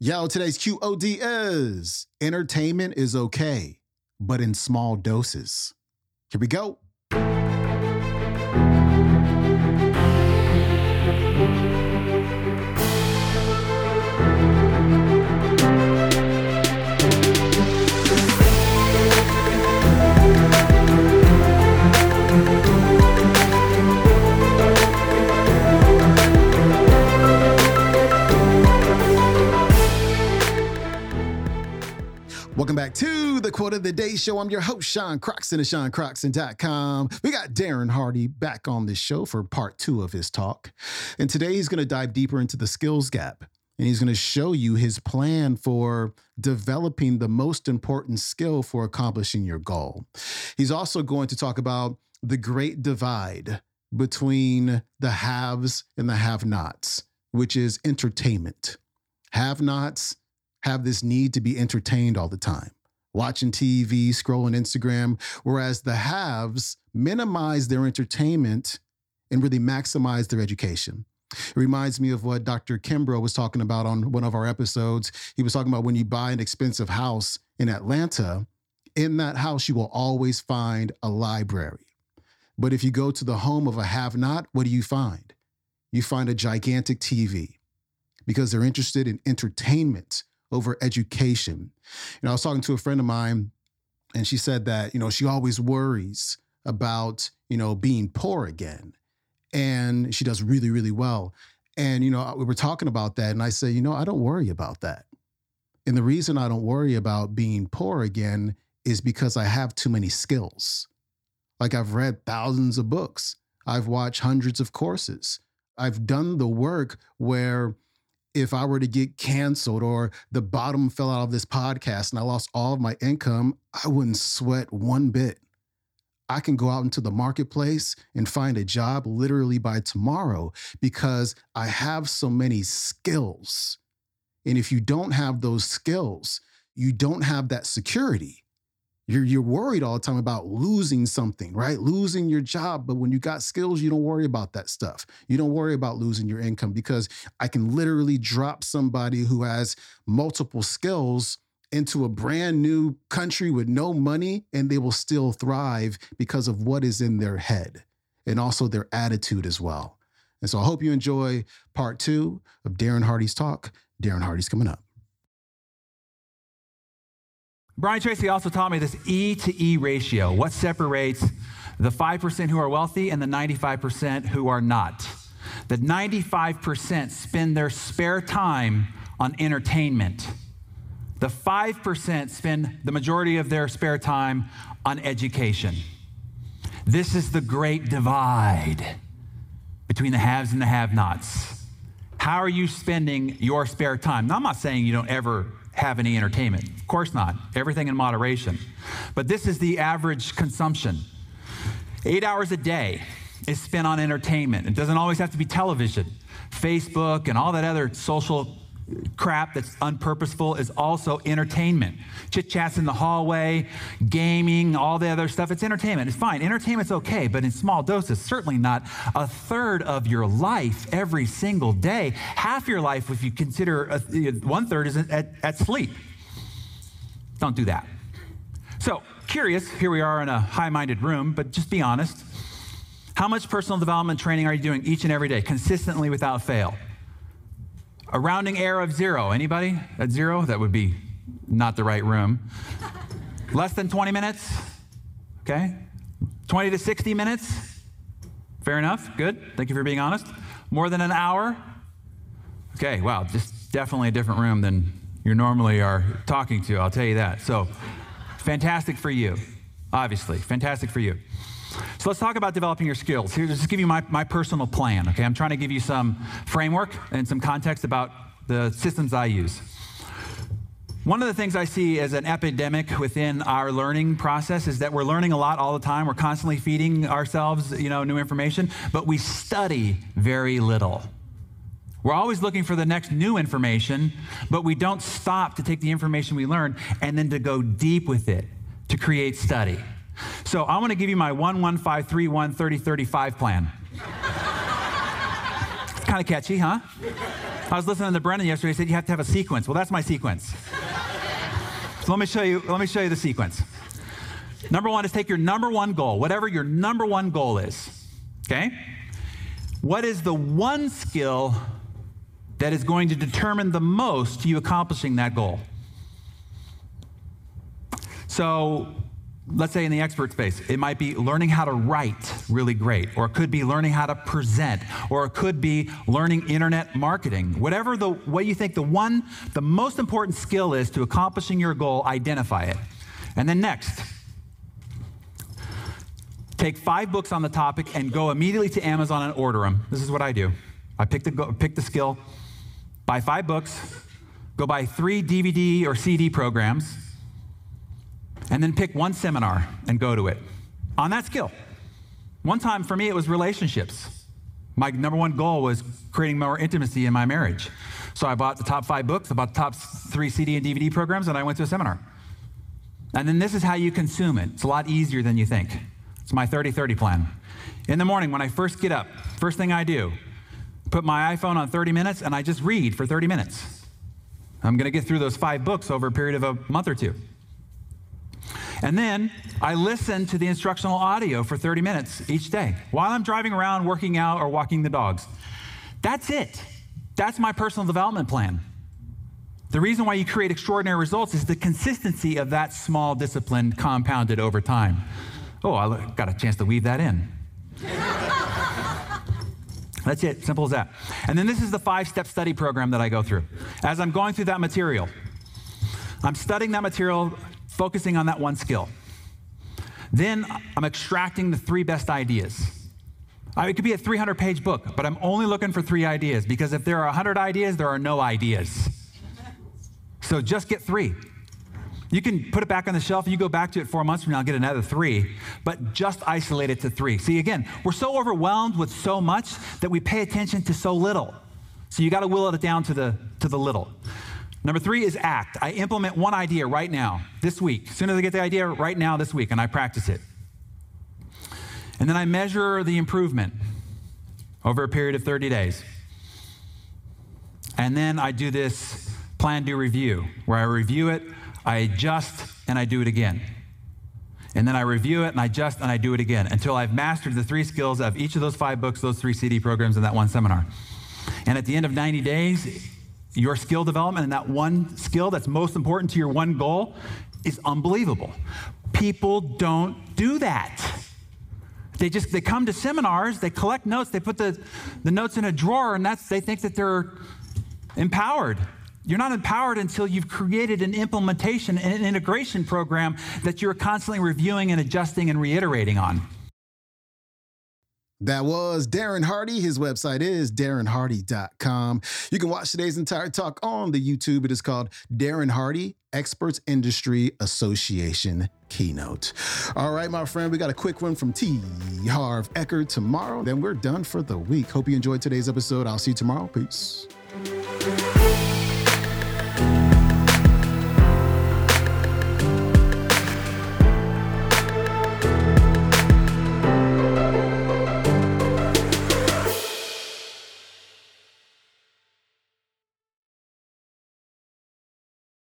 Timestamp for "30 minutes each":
381.56-382.50